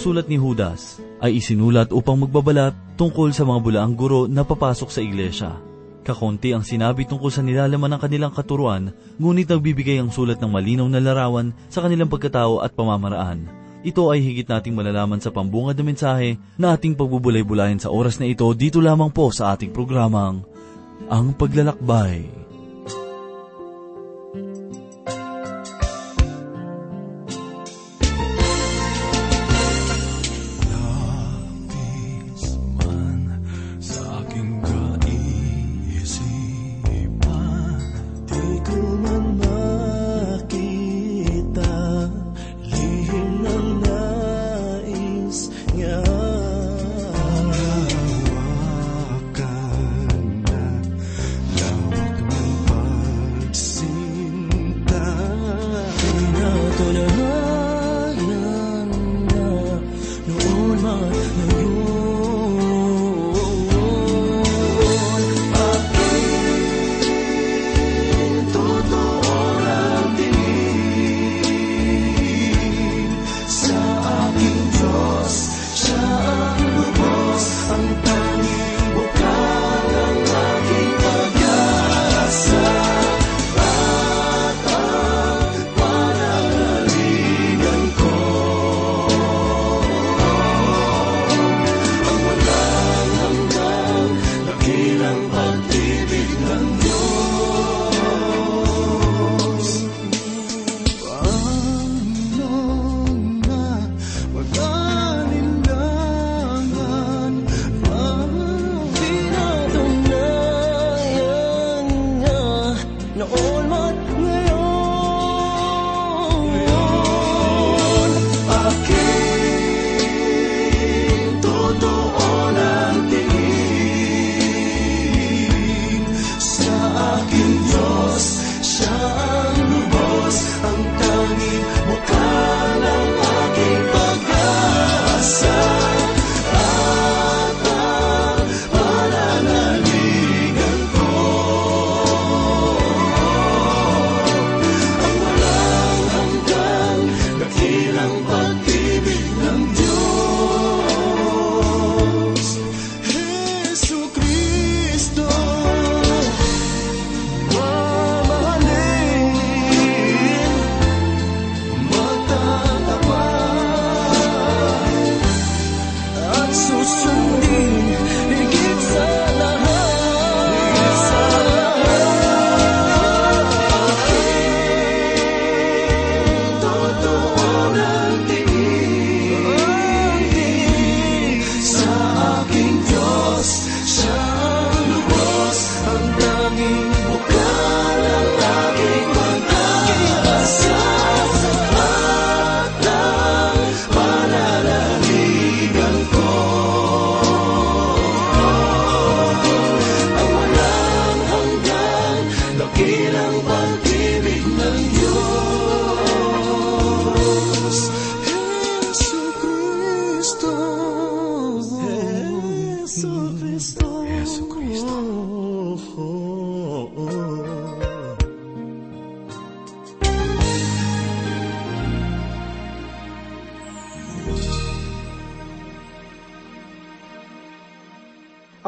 [0.00, 5.04] sulat ni Judas ay isinulat upang magbabalat tungkol sa mga bulaang guro na papasok sa
[5.04, 5.60] iglesia.
[6.00, 10.88] Kakonti ang sinabi tungkol sa nilalaman ng kanilang katuruan, ngunit nagbibigay ang sulat ng malinaw
[10.88, 13.44] na larawan sa kanilang pagkatao at pamamaraan.
[13.84, 18.24] Ito ay higit nating malalaman sa pambungad na mensahe na ating pagbubulay-bulayan sa oras na
[18.24, 20.40] ito dito lamang po sa ating programang
[21.12, 22.49] Ang Paglalakbay.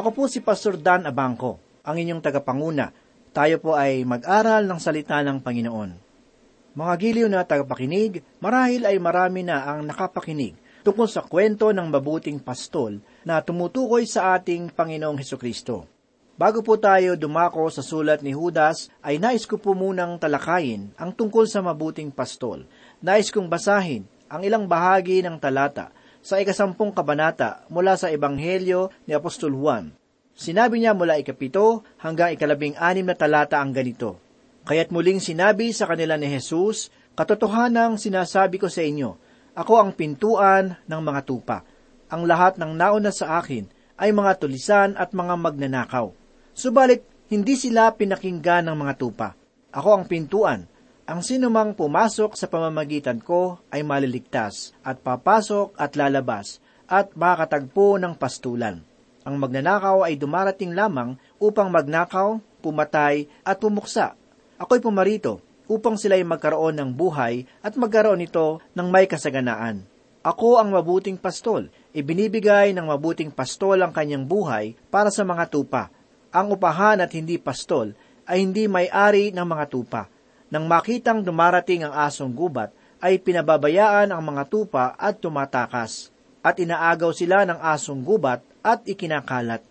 [0.03, 2.91] Ako po si Pastor Dan Abangco, ang inyong tagapanguna.
[3.31, 5.91] Tayo po ay mag-aral ng salita ng Panginoon.
[6.75, 12.43] Mga giliw na tagapakinig, marahil ay marami na ang nakapakinig tungkol sa kwento ng mabuting
[12.43, 15.87] pastol na tumutukoy sa ating Panginoong Heso Kristo.
[16.35, 21.15] Bago po tayo dumako sa sulat ni Judas, ay nais ko po munang talakayin ang
[21.15, 22.67] tungkol sa mabuting pastol.
[22.99, 29.11] Nais kong basahin ang ilang bahagi ng talata sa ikasampung kabanata mula sa Ebanghelyo ni
[29.11, 29.91] Apostol Juan.
[30.33, 34.17] Sinabi niya mula ikapito hanggang ikalabing anim na talata ang ganito.
[34.63, 39.13] Kaya't muling sinabi sa kanila ni Jesus, Katotohanang sinasabi ko sa inyo,
[39.53, 41.61] ako ang pintuan ng mga tupa.
[42.09, 43.69] Ang lahat ng nauna sa akin
[44.01, 46.09] ay mga tulisan at mga magnanakaw.
[46.57, 49.37] Subalit, hindi sila pinakinggan ng mga tupa.
[49.69, 50.65] Ako ang pintuan.
[51.03, 58.15] Ang sinumang pumasok sa pamamagitan ko ay maliligtas at papasok at lalabas at makakatagpo ng
[58.15, 58.79] pastulan.
[59.27, 64.15] Ang magnanakaw ay dumarating lamang upang magnakaw, pumatay at pumuksa.
[64.55, 69.83] Ako'y pumarito upang sila'y magkaroon ng buhay at magkaroon ito ng may kasaganaan.
[70.23, 71.67] Ako ang mabuting pastol.
[71.91, 75.91] Ibinibigay ng mabuting pastol ang kanyang buhay para sa mga tupa.
[76.31, 77.91] Ang upahan at hindi pastol
[78.23, 80.12] ay hindi may-ari ng mga tupa.
[80.53, 82.69] Nang makitang dumarating ang asong gubat,
[83.01, 86.13] ay pinababayaan ang mga tupa at tumatakas,
[86.45, 89.65] at inaagaw sila ng asong gubat at ikinakalat.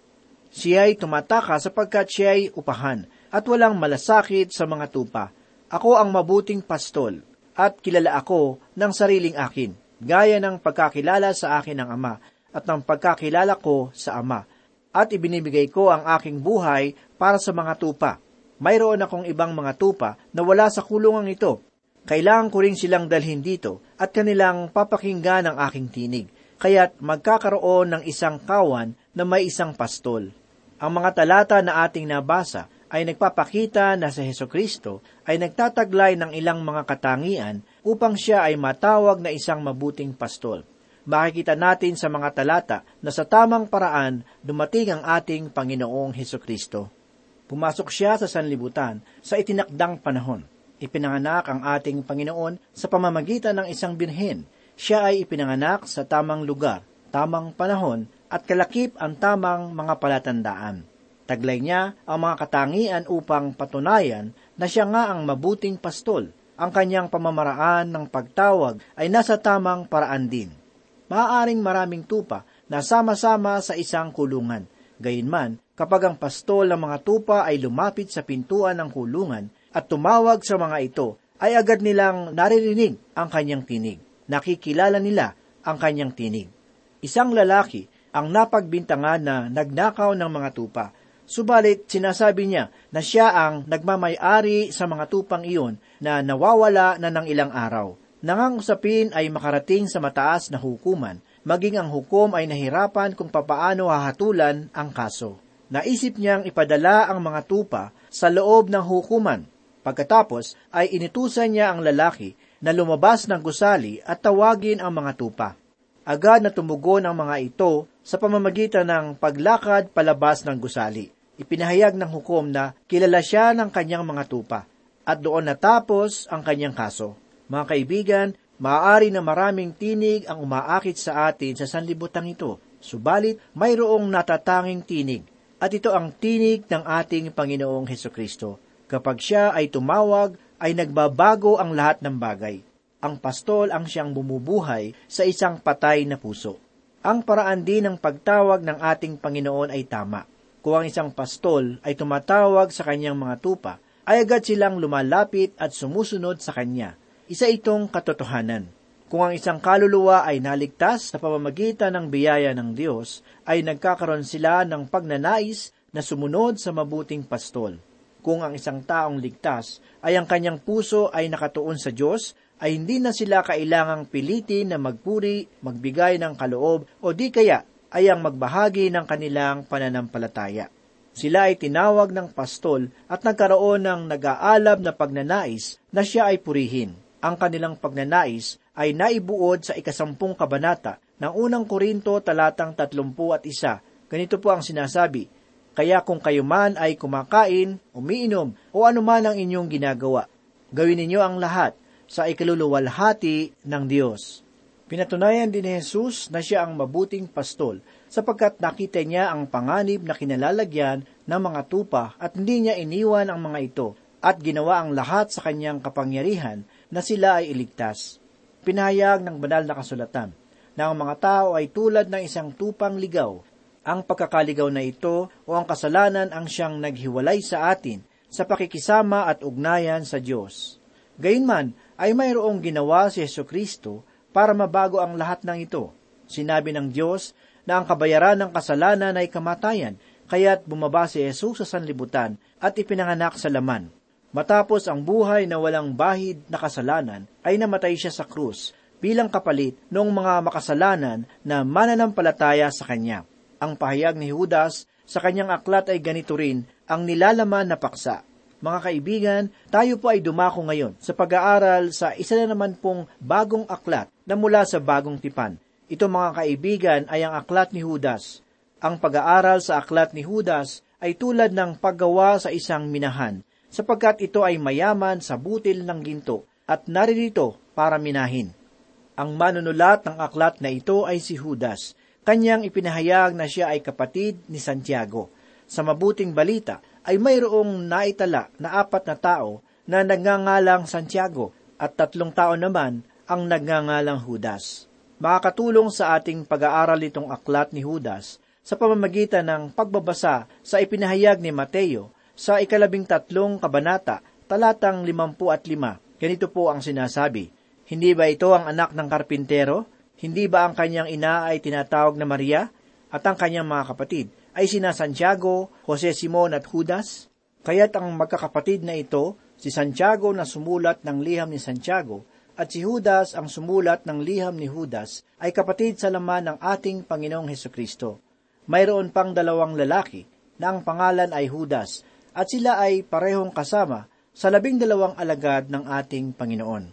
[0.50, 5.30] Siya ay tumatakas sapagkat siya ay upahan, at walang malasakit sa mga tupa.
[5.70, 7.22] Ako ang mabuting pastol,
[7.54, 12.18] at kilala ako ng sariling akin gaya ng pagkakilala sa akin ng Ama
[12.50, 14.44] at ng pagkakilala ko sa Ama.
[14.92, 18.20] At ibinibigay ko ang aking buhay para sa mga tupa.
[18.62, 21.58] Mayroon akong ibang mga tupa na wala sa kulungan ito.
[22.06, 26.26] Kailangan ko rin silang dalhin dito at kanilang papakinggan ang aking tinig.
[26.62, 30.30] Kaya't magkakaroon ng isang kawan na may isang pastol.
[30.78, 36.30] Ang mga talata na ating nabasa ay nagpapakita na sa Heso Kristo ay nagtataglay ng
[36.30, 40.62] ilang mga katangian upang siya ay matawag na isang mabuting pastol.
[41.02, 47.01] Makikita natin sa mga talata na sa tamang paraan dumating ang ating Panginoong Heso Kristo.
[47.52, 50.48] Pumasok siya sa sanlibutan sa itinakdang panahon.
[50.80, 54.48] Ipinanganak ang ating Panginoon sa pamamagitan ng isang binhin.
[54.72, 56.80] Siya ay ipinanganak sa tamang lugar,
[57.12, 60.88] tamang panahon, at kalakip ang tamang mga palatandaan.
[61.28, 66.32] Taglay niya ang mga katangian upang patunayan na siya nga ang mabuting pastol.
[66.56, 70.48] Ang kanyang pamamaraan ng pagtawag ay nasa tamang paraan din.
[71.12, 74.64] Maaaring maraming tupa na sama-sama sa isang kulungan.
[75.02, 80.46] Gayunman, kapag ang pastol ng mga tupa ay lumapit sa pintuan ng kulungan at tumawag
[80.46, 83.98] sa mga ito, ay agad nilang naririnig ang kanyang tinig.
[84.30, 85.34] Nakikilala nila
[85.66, 86.46] ang kanyang tinig.
[87.02, 90.94] Isang lalaki ang napagbintangan na nagnakaw ng mga tupa
[91.32, 97.24] Subalit sinasabi niya na siya ang nagmamay-ari sa mga tupang iyon na nawawala na ng
[97.30, 97.94] ilang araw.
[98.20, 103.90] Nangang usapin ay makarating sa mataas na hukuman, maging ang hukom ay nahirapan kung papaano
[103.90, 105.38] hahatulan ang kaso.
[105.72, 109.46] Naisip niyang ipadala ang mga tupa sa loob ng hukuman.
[109.82, 115.58] Pagkatapos ay initusan niya ang lalaki na lumabas ng gusali at tawagin ang mga tupa.
[116.06, 121.10] Agad na tumugon ang mga ito sa pamamagitan ng paglakad palabas ng gusali
[121.40, 124.68] ipinahayag ng hukom na kilala siya ng kanyang mga tupa
[125.02, 127.18] at doon natapos ang kanyang kaso.
[127.50, 128.28] Mga kaibigan,
[128.62, 135.26] maaari na maraming tinig ang umaakit sa atin sa sanlibutan ito, subalit mayroong natatanging tinig
[135.58, 138.62] at ito ang tinig ng ating Panginoong Heso Kristo.
[138.86, 142.62] Kapag siya ay tumawag, ay nagbabago ang lahat ng bagay.
[143.02, 146.62] Ang pastol ang siyang bumubuhay sa isang patay na puso.
[147.02, 150.22] Ang paraan din ng pagtawag ng ating Panginoon ay tama.
[150.62, 155.74] Kung ang isang pastol ay tumatawag sa kanyang mga tupa, ay agad silang lumalapit at
[155.74, 156.94] sumusunod sa kanya.
[157.30, 158.66] Isa itong katotohanan.
[159.06, 164.66] Kung ang isang kaluluwa ay naligtas sa pamamagitan ng biyaya ng Diyos, ay nagkakaroon sila
[164.66, 167.78] ng pagnanais na sumunod sa mabuting pastol.
[168.26, 172.98] Kung ang isang taong ligtas ay ang kanyang puso ay nakatuon sa Diyos, ay hindi
[172.98, 177.62] na sila kailangang pilitin na magpuri, magbigay ng kaloob o di kaya
[177.94, 180.66] ay ang magbahagi ng kanilang pananampalataya.
[181.14, 187.01] Sila ay tinawag ng pastol at nagkaroon ng nag-aalab na pagnanais na siya ay purihin.
[187.22, 193.78] Ang kanilang pagnanais ay naibuod sa ikasampung kabanata ng unang Korinto talatang tatlumpu at isa.
[194.10, 195.30] Ganito po ang sinasabi,
[195.70, 200.26] Kaya kung kayo man ay kumakain, umiinom, o anuman ang inyong ginagawa,
[200.74, 201.78] gawin ninyo ang lahat
[202.10, 204.42] sa ikaluluwalhati ng Diyos.
[204.90, 207.80] Pinatunayan din ni Jesus na siya ang mabuting pastol
[208.12, 213.40] sapagkat nakita niya ang panganib na kinalalagyan ng mga tupa at hindi niya iniwan ang
[213.40, 218.20] mga ito at ginawa ang lahat sa kanyang kapangyarihan na sila ay iligtas.
[218.62, 220.36] Pinahayag ng banal na kasulatan
[220.76, 223.40] na ang mga tao ay tulad ng isang tupang ligaw.
[223.82, 229.42] Ang pagkakaligaw na ito o ang kasalanan ang siyang naghiwalay sa atin sa pakikisama at
[229.42, 230.78] ugnayan sa Diyos.
[231.18, 235.92] Gayunman ay mayroong ginawa si Yeso Kristo para mabago ang lahat ng ito.
[236.30, 237.36] Sinabi ng Diyos
[237.68, 239.98] na ang kabayaran ng kasalanan ay kamatayan,
[240.30, 243.92] kaya't bumaba si Jesus sa sanlibutan at ipinanganak sa laman.
[244.32, 249.76] Matapos ang buhay na walang bahid na kasalanan, ay namatay siya sa krus bilang kapalit
[249.92, 253.28] ng mga makasalanan na mananampalataya sa kanya.
[253.60, 258.24] Ang pahayag ni Judas sa kanyang aklat ay ganito rin ang nilalaman na paksa.
[258.62, 263.68] Mga kaibigan, tayo po ay dumako ngayon sa pag-aaral sa isa na naman pong bagong
[263.68, 265.60] aklat na mula sa bagong tipan.
[265.92, 268.40] Ito mga kaibigan ay ang aklat ni Judas.
[268.80, 274.44] Ang pag-aaral sa aklat ni Judas ay tulad ng paggawa sa isang minahan, sapagkat ito
[274.44, 278.52] ay mayaman sa butil ng ginto at naririto para minahin.
[279.16, 281.96] Ang manunulat ng aklat na ito ay si Judas.
[282.22, 285.32] Kanyang ipinahayag na siya ay kapatid ni Santiago.
[285.66, 291.50] Sa mabuting balita ay mayroong naitala na apat na tao na nagngangalang Santiago
[291.80, 294.86] at tatlong tao naman ang nagngangalang Judas.
[295.18, 301.50] Makakatulong sa ating pag-aaral itong aklat ni Judas sa pamamagitan ng pagbabasa sa ipinahayag ni
[301.50, 306.00] Mateo sa ikalabing tatlong kabanata, talatang limampu at lima.
[306.16, 307.50] Ganito po ang sinasabi,
[307.88, 309.88] Hindi ba ito ang anak ng karpintero?
[310.22, 312.70] Hindi ba ang kanyang ina ay tinatawag na Maria?
[313.12, 317.28] At ang kanyang mga kapatid ay sina Santiago, Jose Simon at Judas?
[317.62, 322.26] Kaya't ang magkakapatid na ito, si Santiago na sumulat ng liham ni Santiago,
[322.58, 327.08] at si Judas ang sumulat ng liham ni Judas, ay kapatid sa laman ng ating
[327.08, 328.20] Panginoong Heso Kristo.
[328.68, 330.26] Mayroon pang dalawang lalaki
[330.60, 335.84] na ang pangalan ay Judas, at sila ay parehong kasama sa labing dalawang alagad ng
[335.84, 336.84] ating Panginoon.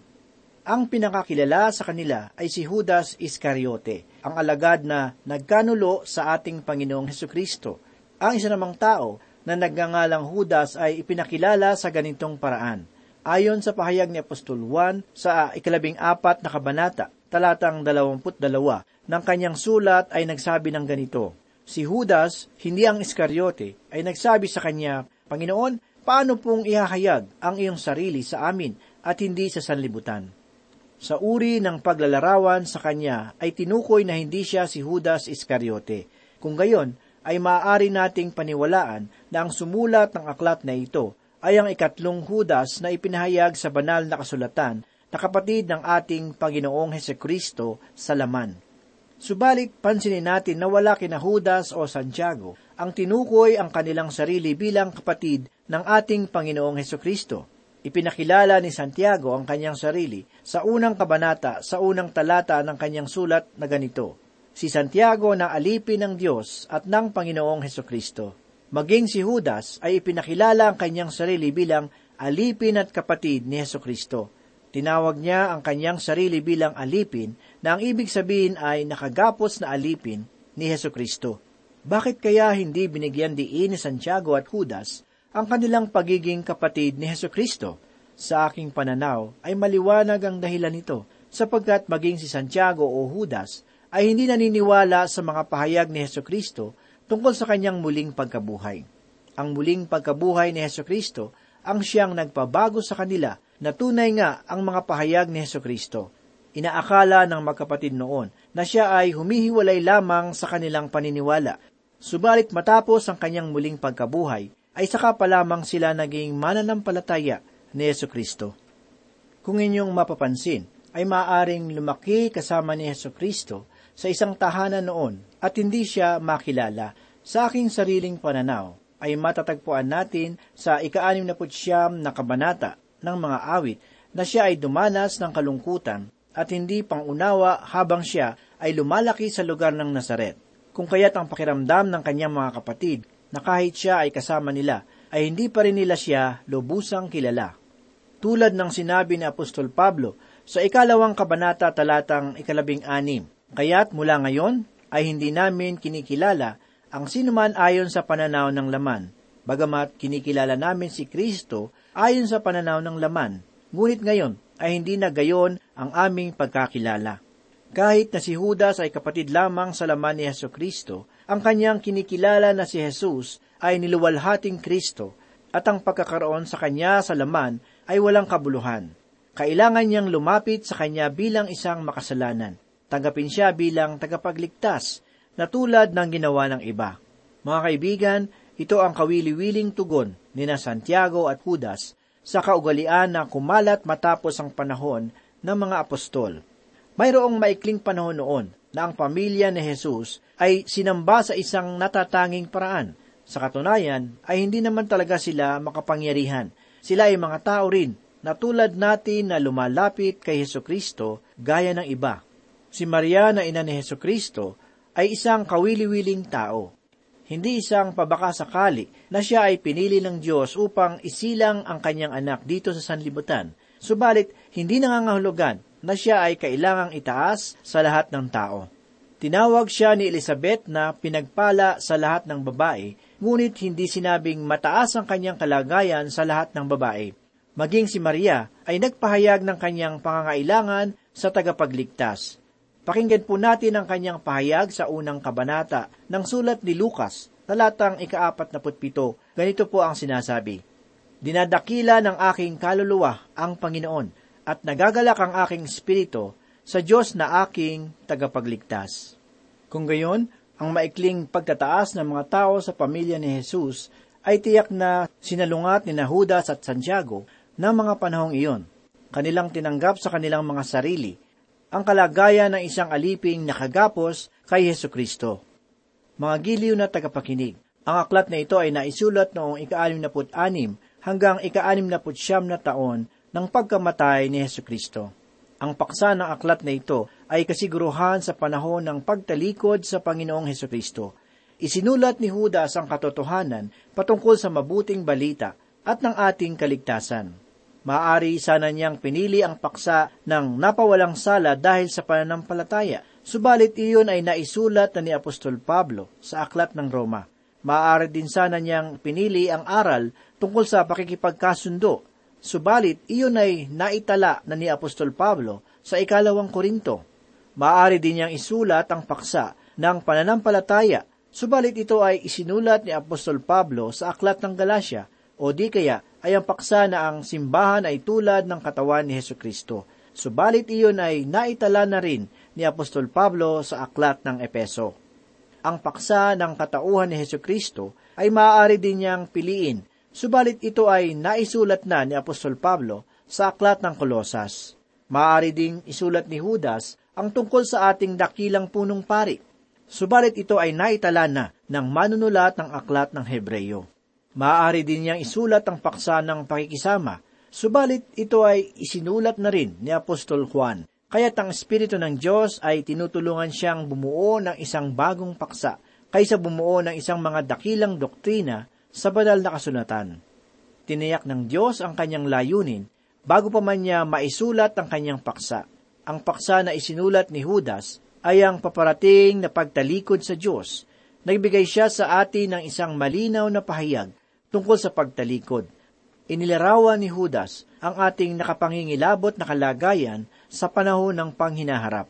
[0.69, 7.09] Ang pinakakilala sa kanila ay si Judas Iscariote, ang alagad na nagkanulo sa ating Panginoong
[7.09, 7.81] Heso Kristo.
[8.21, 9.17] Ang isa namang tao
[9.47, 12.85] na nagngangalang Judas ay ipinakilala sa ganitong paraan.
[13.25, 19.23] Ayon sa pahayag ni Apostol Juan sa ikalabing apat na kabanata, talatang dalawamput dalawa, ng
[19.25, 21.33] kanyang sulat ay nagsabi ng ganito,
[21.69, 27.77] Si Judas, hindi ang Iscariote, ay nagsabi sa kanya, Panginoon, paano pong ihahayag ang iyong
[27.77, 28.73] sarili sa amin
[29.05, 30.25] at hindi sa sanlibutan?
[30.99, 36.09] Sa uri ng paglalarawan sa kanya ay tinukoy na hindi siya si Judas Iscariote.
[36.41, 41.71] Kung gayon, ay maaari nating paniwalaan na ang sumulat ng aklat na ito ay ang
[41.71, 48.17] ikatlong Judas na ipinahayag sa banal na kasulatan na kapatid ng ating Panginoong Hesekristo sa
[48.17, 48.59] laman.
[49.19, 54.95] Subalit, pansinin natin na wala kina Judas o Santiago ang tinukoy ang kanilang sarili bilang
[54.95, 57.43] kapatid ng ating Panginoong Hesekristo.
[57.83, 63.51] Ipinakilala ni Santiago ang kanyang sarili sa unang kabanata sa unang talata ng kanyang sulat
[63.59, 64.15] na ganito,
[64.55, 68.35] Si Santiago na alipin ng Diyos at ng Panginoong Heso Kristo.
[68.71, 74.31] Maging si Judas ay ipinakilala ang kanyang sarili bilang alipin at kapatid ni Heso Kristo.
[74.71, 80.27] Tinawag niya ang kanyang sarili bilang alipin na ang ibig sabihin ay nakagapos na alipin
[80.55, 81.48] ni Heso Kristo.
[81.79, 87.29] Bakit kaya hindi binigyan diin ni Santiago at Judas ang kanilang pagiging kapatid ni Heso
[87.29, 87.77] Kristo.
[88.19, 94.11] Sa aking pananaw ay maliwanag ang dahilan nito, sapagkat maging si Santiago o Judas ay
[94.11, 98.83] hindi naniniwala sa mga pahayag ni Heso Kristo tungkol sa kanyang muling pagkabuhay.
[99.39, 101.31] Ang muling pagkabuhay ni Heso Kristo
[101.63, 106.11] ang siyang nagpabago sa kanila na tunay nga ang mga pahayag ni Heso Kristo.
[106.49, 111.61] Inaakala ng magkapatid noon na siya ay humihiwalay lamang sa kanilang paniniwala.
[111.99, 117.43] Subalit matapos ang kanyang muling pagkabuhay, ay saka pa lamang sila naging mananampalataya
[117.75, 118.55] ni Yesu Kristo.
[119.43, 120.63] Kung inyong mapapansin,
[120.95, 126.95] ay maaring lumaki kasama ni Yesu Kristo sa isang tahanan noon at hindi siya makilala.
[127.19, 133.39] Sa aking sariling pananaw, ay matatagpuan natin sa ika-anim na putsyam na kabanata ng mga
[133.59, 133.79] awit
[134.15, 139.75] na siya ay dumanas ng kalungkutan at hindi pangunawa habang siya ay lumalaki sa lugar
[139.75, 140.48] ng Nazaret.
[140.79, 143.03] Kung kaya't ang pakiramdam ng kanyang mga kapatid
[143.35, 147.59] na kahit siya ay kasama nila, ay hindi pa rin nila siya lubusang kilala.
[148.23, 150.15] Tulad ng sinabi ni Apostol Pablo
[150.47, 156.55] sa ikalawang kabanata talatang ikalabing anim, kaya't mula ngayon ay hindi namin kinikilala
[156.95, 159.11] ang sinuman ayon sa pananaw ng laman,
[159.43, 163.43] bagamat kinikilala namin si Kristo ayon sa pananaw ng laman,
[163.75, 167.19] ngunit ngayon ay hindi na gayon ang aming pagkakilala.
[167.69, 172.49] Kahit na si Judas ay kapatid lamang sa laman ni Yeso Kristo, ang kanyang kinikilala
[172.49, 175.13] na si Jesus ay niluwalhating Kristo
[175.53, 178.89] at ang pagkakaroon sa kanya sa laman ay walang kabuluhan.
[179.37, 182.57] Kailangan niyang lumapit sa kanya bilang isang makasalanan.
[182.89, 185.05] Tanggapin siya bilang tagapagligtas
[185.37, 186.97] na tulad ng ginawa ng iba.
[187.45, 188.21] Mga kaibigan,
[188.57, 191.93] ito ang kawili-wiling tugon ni na Santiago at Judas
[192.25, 195.13] sa kaugalian na kumalat matapos ang panahon
[195.45, 196.48] ng mga apostol.
[196.99, 202.91] Mayroong maikling panahon noon na ang pamilya ni Jesus ay sinamba sa isang natatanging paraan.
[203.23, 206.51] Sa katunayan ay hindi naman talaga sila makapangyarihan.
[206.83, 211.87] Sila ay mga tao rin na tulad natin na lumalapit kay Heso Kristo gaya ng
[211.87, 212.19] iba.
[212.67, 214.59] Si Maria na ina ni Heso Kristo
[214.91, 216.75] ay isang kawili-wiling tao.
[217.31, 222.75] Hindi isang pabakasakali na siya ay pinili ng Diyos upang isilang ang kanyang anak dito
[222.75, 223.55] sa sanlibutan.
[223.79, 228.67] Subalit, hindi nangangahulugan na siya ay kailangang itaas sa lahat ng tao.
[229.19, 235.03] Tinawag siya ni Elizabeth na pinagpala sa lahat ng babae, ngunit hindi sinabing mataas ang
[235.03, 237.11] kanyang kalagayan sa lahat ng babae.
[237.59, 242.39] Maging si Maria ay nagpahayag ng kanyang pangangailangan sa tagapagligtas.
[242.87, 248.55] Pakinggan po natin ang kanyang pahayag sa unang kabanata ng sulat ni Lucas, talatang ikaapat
[248.55, 249.19] na putpito.
[249.35, 250.63] Ganito po ang sinasabi,
[251.19, 254.18] Dinadakila ng aking kaluluwa ang Panginoon
[254.49, 256.33] at nagagalak ang aking espiritu
[256.65, 259.13] sa Diyos na aking tagapagligtas.
[259.69, 260.25] Kung gayon,
[260.57, 263.93] ang maikling pagtataas ng mga tao sa pamilya ni Jesus
[264.25, 267.29] ay tiyak na sinalungat ni Judas at Santiago
[267.61, 268.65] ng mga panahong iyon.
[269.13, 271.13] Kanilang tinanggap sa kanilang mga sarili
[271.69, 275.45] ang kalagayan ng isang aliping nakagapos kay Heso Kristo.
[276.17, 277.53] Mga giliw na tagapakinig,
[277.85, 280.33] ang aklat na ito ay naisulat noong ika-66
[281.05, 285.13] hanggang ika-69 na taon ng pagkamatay ni Heso Kristo.
[285.59, 290.71] Ang paksa ng aklat na ito ay kasiguruhan sa panahon ng pagtalikod sa Panginoong Heso
[290.71, 291.13] Kristo.
[291.59, 297.35] Isinulat ni Judas ang katotohanan patungkol sa mabuting balita at ng ating kaligtasan.
[297.83, 304.19] Maaari sana niyang pinili ang paksa ng napawalang sala dahil sa pananampalataya, subalit iyon ay
[304.23, 307.27] naisulat na ni Apostol Pablo sa Aklat ng Roma.
[307.59, 312.07] Maaari din sana niyang pinili ang aral tungkol sa pakikipagkasundo,
[312.39, 317.03] subalit iyon ay naitala na ni Apostol Pablo sa ikalawang Korinto.
[317.59, 323.91] Maaari din niyang isulat ang paksa ng pananampalataya, subalit ito ay isinulat ni Apostol Pablo
[323.91, 325.07] sa Aklat ng Galacia,
[325.39, 329.39] o di kaya ay ang paksa na ang simbahan ay tulad ng katawan ni Heso
[329.39, 329.87] Kristo.
[330.11, 332.27] Subalit iyon ay naitala na rin
[332.59, 334.91] ni Apostol Pablo sa aklat ng Epeso.
[335.63, 339.79] Ang paksa ng katauhan ni Heso Kristo ay maaari din niyang piliin,
[340.19, 344.75] subalit ito ay naisulat na ni Apostol Pablo sa aklat ng Kolosas.
[345.07, 349.39] Maaari ding isulat ni Judas ang tungkol sa ating dakilang punong pari,
[349.87, 353.87] subalit ito ay naitala na ng manunulat ng aklat ng Hebreyo.
[354.35, 359.95] Maaari din niyang isulat ang paksa ng pakikisama, subalit ito ay isinulat na rin ni
[359.95, 360.83] Apostol Juan.
[361.09, 365.79] Kaya't ang Espiritu ng Diyos ay tinutulungan siyang bumuo ng isang bagong paksa
[366.11, 370.21] kaysa bumuo ng isang mga dakilang doktrina sa banal na kasunatan.
[370.89, 372.89] Tiniyak ng Diyos ang kanyang layunin
[373.23, 375.69] bago pa man niya maisulat ang kanyang paksa.
[376.09, 380.89] Ang paksa na isinulat ni Judas ay ang paparating na pagtalikod sa Diyos.
[381.23, 384.09] Nagbigay siya sa atin ng isang malinaw na pahayag
[384.49, 385.69] tungkol sa pagtalikod.
[386.29, 392.09] Inilarawan ni Judas ang ating nakapangingilabot na kalagayan sa panahon ng panghinaharap.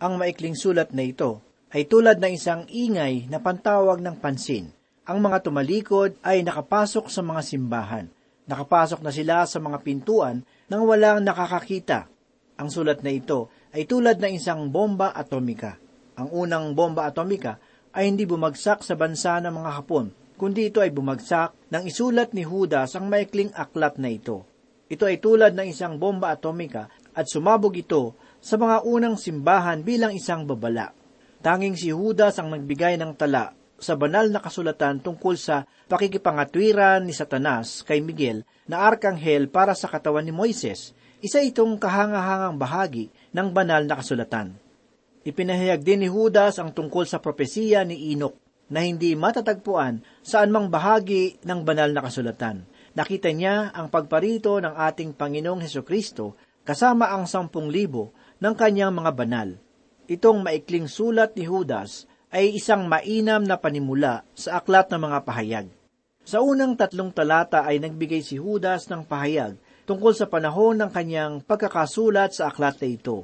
[0.00, 1.40] Ang maikling sulat na ito
[1.72, 4.68] ay tulad ng isang ingay na pantawag ng pansin.
[5.04, 8.08] Ang mga tumalikod ay nakapasok sa mga simbahan.
[8.48, 10.40] Nakapasok na sila sa mga pintuan
[10.72, 12.08] nang walang nakakakita.
[12.56, 15.76] Ang sulat na ito ay tulad ng isang bomba atomika.
[16.16, 17.60] Ang unang bomba atomika
[17.92, 20.08] ay hindi bumagsak sa bansa ng mga Hapon,
[20.40, 24.48] kundi ito ay bumagsak nang isulat ni Judas ang maikling aklat na ito.
[24.88, 30.16] Ito ay tulad ng isang bomba atomika at sumabog ito sa mga unang simbahan bilang
[30.16, 30.96] isang babala.
[31.44, 37.12] Tanging si Judas ang nagbigay ng tala sa banal na kasulatan tungkol sa pakikipangatwiran ni
[37.12, 40.96] Satanas kay Miguel na arkanghel para sa katawan ni Moises.
[41.20, 44.56] Isa itong kahangahangang bahagi ng banal na kasulatan.
[45.28, 48.36] Ipinahayag din ni Judas ang tungkol sa propesiya ni Enoch
[48.72, 52.64] na hindi matatagpuan sa anumang bahagi ng banal na kasulatan.
[52.96, 58.96] Nakita niya ang pagparito ng ating Panginoong Heso Kristo kasama ang sampung libo ng kanyang
[58.96, 59.48] mga banal.
[60.08, 65.66] Itong maikling sulat ni Judas ay isang mainam na panimula sa aklat ng mga pahayag.
[66.26, 69.54] Sa unang tatlong talata ay nagbigay si Judas ng pahayag
[69.86, 73.22] tungkol sa panahon ng kanyang pagkakasulat sa aklat na ito.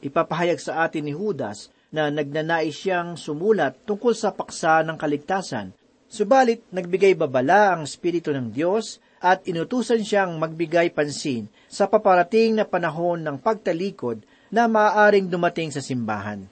[0.00, 5.76] Ipapahayag sa atin ni Judas na nagnanais siyang sumulat tungkol sa paksa ng kaligtasan,
[6.08, 12.64] subalit nagbigay babala ang Espiritu ng Diyos at inutusan siyang magbigay pansin sa paparating na
[12.64, 16.51] panahon ng pagtalikod na maaaring dumating sa simbahan.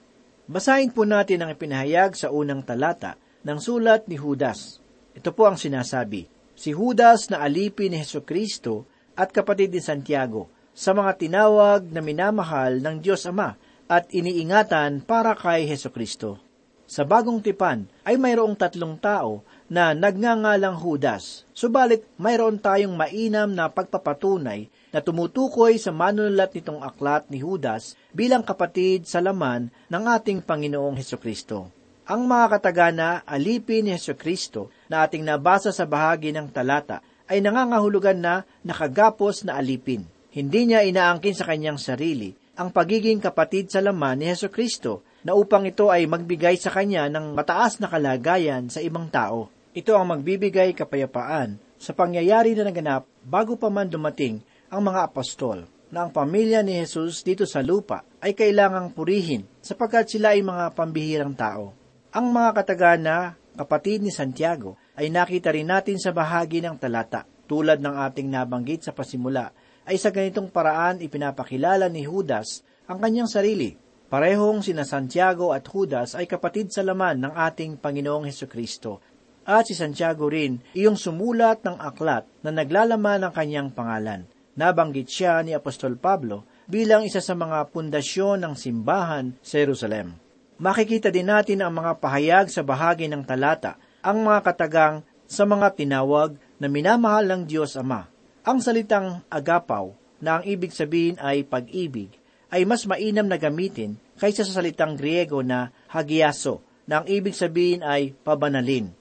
[0.51, 3.15] Basahin po natin ang ipinahayag sa unang talata
[3.47, 4.83] ng sulat ni Judas.
[5.15, 8.83] Ito po ang sinasabi, Si Judas na alipin ni Heso Kristo
[9.15, 13.55] at kapatid ni Santiago, sa mga tinawag na minamahal ng Diyos Ama
[13.87, 16.35] at iniingatan para kay Heso Kristo.
[16.83, 23.71] Sa bagong tipan ay mayroong tatlong tao na nagngangalang Judas, subalit mayroon tayong mainam na
[23.71, 30.43] pagpapatunay na tumutukoy sa manunulat nitong aklat ni Judas bilang kapatid sa laman ng ating
[30.43, 31.71] Panginoong Heso Kristo.
[32.05, 36.99] Ang mga katagana alipin ni Heso Kristo na ating nabasa sa bahagi ng talata
[37.31, 40.03] ay nangangahulugan na nakagapos na alipin.
[40.35, 45.31] Hindi niya inaangkin sa kanyang sarili ang pagiging kapatid sa laman ni Heso Kristo na
[45.33, 49.47] upang ito ay magbigay sa kanya ng mataas na kalagayan sa ibang tao.
[49.71, 55.67] Ito ang magbibigay kapayapaan sa pangyayari na naganap bago pa man dumating ang mga apostol.
[55.91, 60.71] na ang pamilya ni Jesus dito sa lupa ay kailangang purihin sapagkat sila ay mga
[60.71, 61.75] pambihirang tao.
[62.15, 67.27] Ang mga katagana, kapatid ni Santiago, ay nakita rin natin sa bahagi ng talata.
[67.43, 69.51] Tulad ng ating nabanggit sa pasimula,
[69.83, 73.75] ay sa ganitong paraan ipinapakilala ni Judas ang kanyang sarili.
[74.07, 79.03] Parehong sina Santiago at Judas ay kapatid sa laman ng ating Panginoong Heso Kristo.
[79.43, 84.23] At si Santiago rin iyong sumulat ng aklat na naglalaman ng kanyang pangalan.
[84.51, 90.19] Nabanggit siya ni Apostol Pablo bilang isa sa mga pundasyon ng simbahan sa Jerusalem.
[90.61, 95.73] Makikita din natin ang mga pahayag sa bahagi ng talata, ang mga katagang sa mga
[95.73, 98.05] tinawag na minamahal ng Diyos Ama.
[98.43, 99.89] Ang salitang agapaw,
[100.21, 102.13] na ang ibig sabihin ay pag-ibig,
[102.53, 107.81] ay mas mainam na gamitin kaysa sa salitang Griego na hagiaso, na ang ibig sabihin
[107.81, 108.93] ay pabanalin.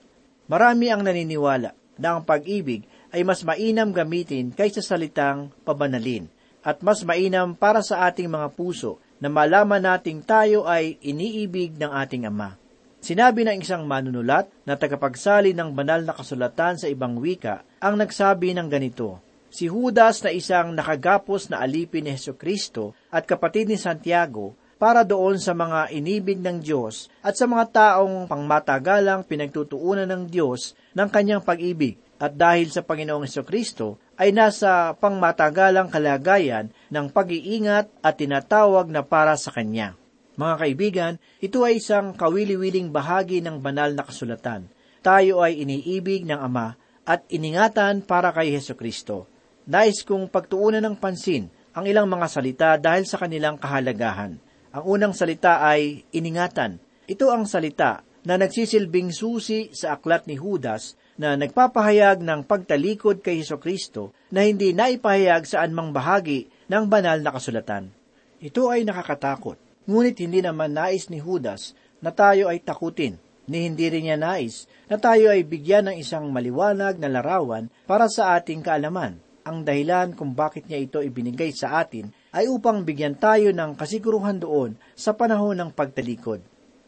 [0.49, 6.31] Marami ang naniniwala na ang pag-ibig ay mas mainam gamitin kaysa salitang pabanalin,
[6.63, 11.91] at mas mainam para sa ating mga puso na malaman nating tayo ay iniibig ng
[11.93, 12.57] ating Ama.
[13.01, 18.53] Sinabi ng isang manunulat na tagapagsali ng banal na kasulatan sa ibang wika ang nagsabi
[18.53, 19.21] ng ganito,
[19.51, 25.03] Si Judas na isang nakagapos na alipin ni Heso Kristo at kapatid ni Santiago para
[25.03, 31.09] doon sa mga inibig ng Diyos at sa mga taong pangmatagalang pinagtutuunan ng Diyos ng
[31.11, 38.93] kanyang pag-ibig at dahil sa Panginoong Kristo ay nasa pangmatagalang kalagayan ng pag-iingat at tinatawag
[38.93, 39.97] na para sa Kanya.
[40.37, 44.69] Mga kaibigan, ito ay isang kawili-wiling bahagi ng banal na kasulatan.
[45.01, 46.77] Tayo ay iniibig ng Ama
[47.09, 49.25] at iningatan para kay Heso Kristo.
[49.65, 54.37] Nais kong pagtuunan ng pansin ang ilang mga salita dahil sa kanilang kahalagahan.
[54.77, 56.77] Ang unang salita ay iningatan.
[57.09, 63.45] Ito ang salita na nagsisilbing susi sa aklat ni Judas na nagpapahayag ng pagtalikod kay
[63.45, 67.93] Heso Kristo na hindi naipahayag sa anmang bahagi ng banal na kasulatan.
[68.41, 73.93] Ito ay nakakatakot, ngunit hindi naman nais ni Judas na tayo ay takutin, ni hindi
[73.93, 78.65] rin niya nais na tayo ay bigyan ng isang maliwanag na larawan para sa ating
[78.65, 79.21] kaalaman.
[79.45, 84.41] Ang dahilan kung bakit niya ito ibinigay sa atin ay upang bigyan tayo ng kasiguruhan
[84.41, 86.41] doon sa panahon ng pagtalikod.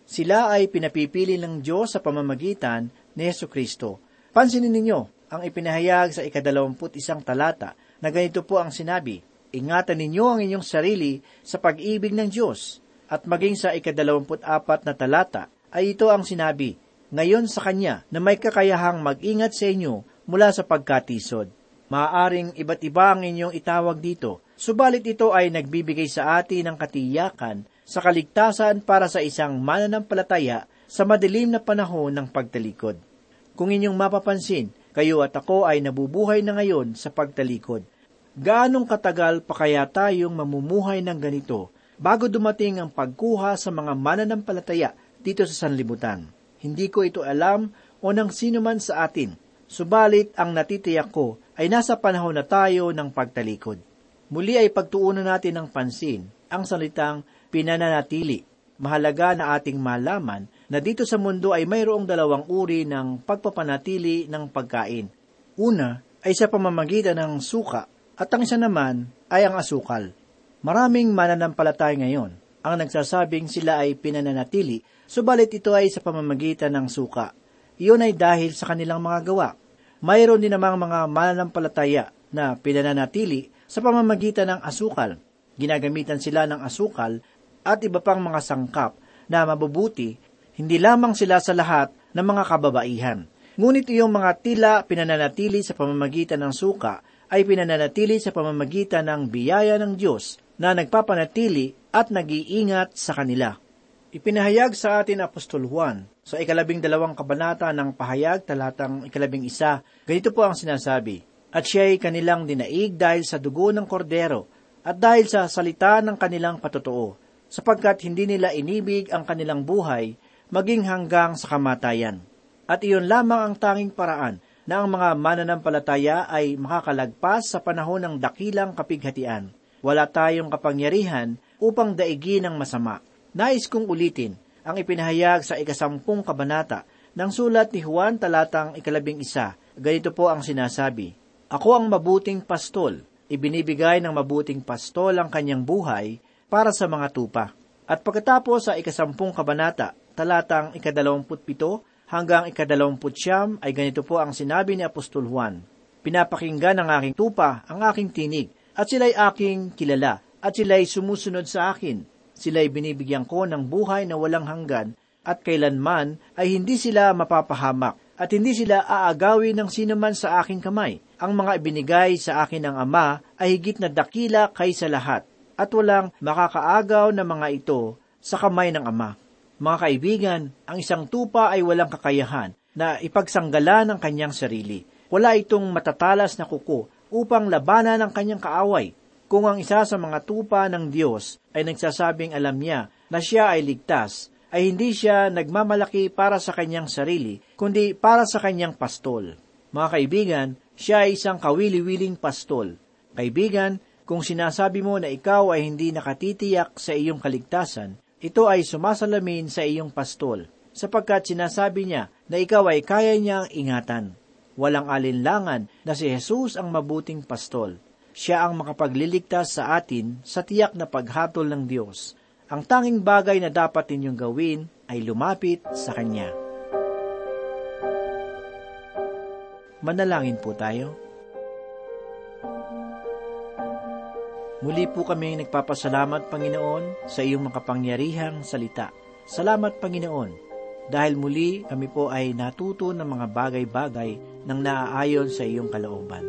[0.09, 6.25] Sila ay pinapipili ng Diyos sa pamamagitan ni Yesu Kristo Pansinin ninyo ang ipinahayag sa
[6.25, 9.21] ikadalawamput isang talata na ganito po ang sinabi,
[9.53, 12.81] Ingatan ninyo ang inyong sarili sa pag-ibig ng Diyos.
[13.13, 16.81] At maging sa ikadalawamput apat na talata ay ito ang sinabi,
[17.13, 21.53] Ngayon sa Kanya na may kakayahang mag-ingat sa inyo mula sa pagkatisod.
[21.93, 27.69] Maaaring iba't iba ang inyong itawag dito, subalit ito ay nagbibigay sa atin ng katiyakan
[27.85, 33.12] sa kaligtasan para sa isang mananampalataya sa madilim na panahon ng pagtalikod.
[33.53, 37.85] Kung inyong mapapansin, kayo at ako ay nabubuhay na ngayon sa pagtalikod.
[38.33, 41.69] Gaanong katagal pa kaya tayong mamumuhay ng ganito
[42.01, 46.29] bago dumating ang pagkuha sa mga mananampalataya dito sa sanlibutan?
[46.63, 47.69] Hindi ko ito alam
[48.01, 49.37] o ng sino man sa atin.
[49.69, 53.81] Subalit ang natitiyak ko ay nasa panahon na tayo ng pagtalikod.
[54.33, 58.49] Muli ay pagtuunan natin ng pansin ang salitang pinananatili.
[58.81, 64.49] Mahalaga na ating malaman na dito sa mundo ay mayroong dalawang uri ng pagpapanatili ng
[64.49, 65.13] pagkain.
[65.61, 67.85] Una ay sa pamamagitan ng suka
[68.17, 70.17] at ang isa naman ay ang asukal.
[70.65, 72.33] Maraming mananampalatay ngayon
[72.65, 77.37] ang nagsasabing sila ay pinananatili, subalit ito ay sa pamamagitan ng suka.
[77.77, 79.53] Iyon ay dahil sa kanilang mga gawa.
[80.01, 85.21] Mayroon din namang mga mananampalataya na pinananatili sa pamamagitan ng asukal.
[85.61, 87.21] Ginagamitan sila ng asukal
[87.61, 88.97] at iba pang mga sangkap
[89.29, 90.32] na mabubuti
[90.63, 93.27] hindi lamang sila sa lahat ng mga kababaihan.
[93.59, 97.03] Ngunit iyong mga tila pinananatili sa pamamagitan ng suka
[97.35, 103.59] ay pinananatili sa pamamagitan ng biyaya ng Diyos na nagpapanatili at nag-iingat sa kanila.
[104.15, 110.31] Ipinahayag sa atin Apostol Juan sa ikalabing dalawang kabanata ng pahayag talatang ikalabing isa, ganito
[110.31, 114.47] po ang sinasabi, At siya'y kanilang dinaig dahil sa dugo ng kordero
[114.87, 117.19] at dahil sa salita ng kanilang patotoo,
[117.51, 120.17] sapagkat hindi nila inibig ang kanilang buhay
[120.53, 122.21] maging hanggang sa kamatayan.
[122.69, 124.39] At iyon lamang ang tanging paraan
[124.69, 129.51] na ang mga mananampalataya ay makakalagpas sa panahon ng dakilang kapighatian.
[129.83, 133.03] Wala tayong kapangyarihan upang daigin ang masama.
[133.35, 136.87] Nais kong ulitin ang ipinahayag sa ikasampung kabanata
[137.19, 139.59] ng sulat ni Juan talatang ikalabing isa.
[139.75, 141.17] Ganito po ang sinasabi,
[141.51, 147.51] Ako ang mabuting pastol, ibinibigay ng mabuting pastol ang kanyang buhay para sa mga tupa.
[147.89, 153.17] At pagkatapos sa ikasampung kabanata talatang ikadalawamput-pito hanggang ikadalawamput
[153.65, 155.65] ay ganito po ang sinabi ni Apostol Juan.
[156.05, 161.73] Pinapakinggan ng aking tupa ang aking tinig at sila'y aking kilala, at sila'y sumusunod sa
[161.73, 162.05] akin.
[162.33, 168.29] Sila'y binibigyan ko ng buhay na walang hanggan, at kailanman ay hindi sila mapapahamak, at
[168.35, 170.99] hindi sila aagawin ng sinuman sa aking kamay.
[171.23, 175.23] Ang mga ibinigay sa akin ng Ama ay higit na dakila kaysa lahat,
[175.55, 179.22] at walang makakaagaw na mga ito sa kamay ng Ama.
[179.63, 184.83] Mga kaibigan, ang isang tupa ay walang kakayahan na ipagsanggalan ng kanyang sarili.
[185.07, 188.91] Wala itong matatalas na kuko upang labanan ang kanyang kaaway.
[189.31, 193.63] Kung ang isa sa mga tupa ng Diyos ay nagsasabing alam niya na siya ay
[193.63, 199.39] ligtas, ay hindi siya nagmamalaki para sa kanyang sarili, kundi para sa kanyang pastol.
[199.71, 202.83] Mga kaibigan, siya ay isang kawili-wiling pastol.
[203.15, 203.79] Kaibigan,
[204.11, 209.67] kung sinasabi mo na ikaw ay hindi nakatitiyak sa iyong kaligtasan, ito ay sumasalamin sa
[209.67, 214.15] iyong pastol, sapagkat sinasabi niya na ikaw ay kaya niyang ingatan.
[214.55, 217.83] Walang alinlangan na si Jesus ang mabuting pastol.
[218.15, 222.15] Siya ang makapagliligtas sa atin sa tiyak na paghatol ng Diyos.
[222.47, 226.31] Ang tanging bagay na dapat ninyong gawin ay lumapit sa Kanya.
[229.83, 231.02] Manalangin po tayo.
[234.63, 238.95] Muli po kami nagpapasalamat, Panginoon, sa iyong makapangyarihang salita.
[239.27, 240.31] Salamat, Panginoon,
[240.87, 244.11] dahil muli kami po ay natuto ng mga bagay-bagay
[244.47, 246.23] ng naaayon sa iyong kalooban.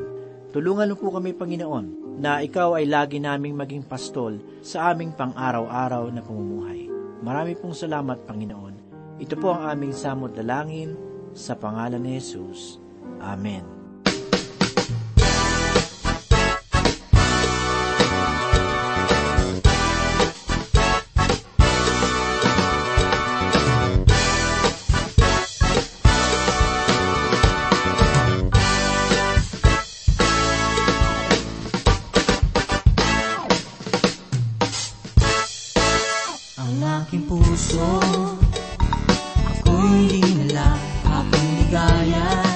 [0.49, 6.09] Tulungan mo po kami, Panginoon, na ikaw ay lagi naming maging pastol sa aming pang-araw-araw
[6.09, 6.89] na pamumuhay.
[7.21, 8.75] Marami pong salamat, Panginoon.
[9.21, 10.97] Ito po ang aming samot dalangin
[11.37, 12.81] sa pangalan ni Jesus.
[13.21, 13.82] Amen.
[41.75, 42.52] Aking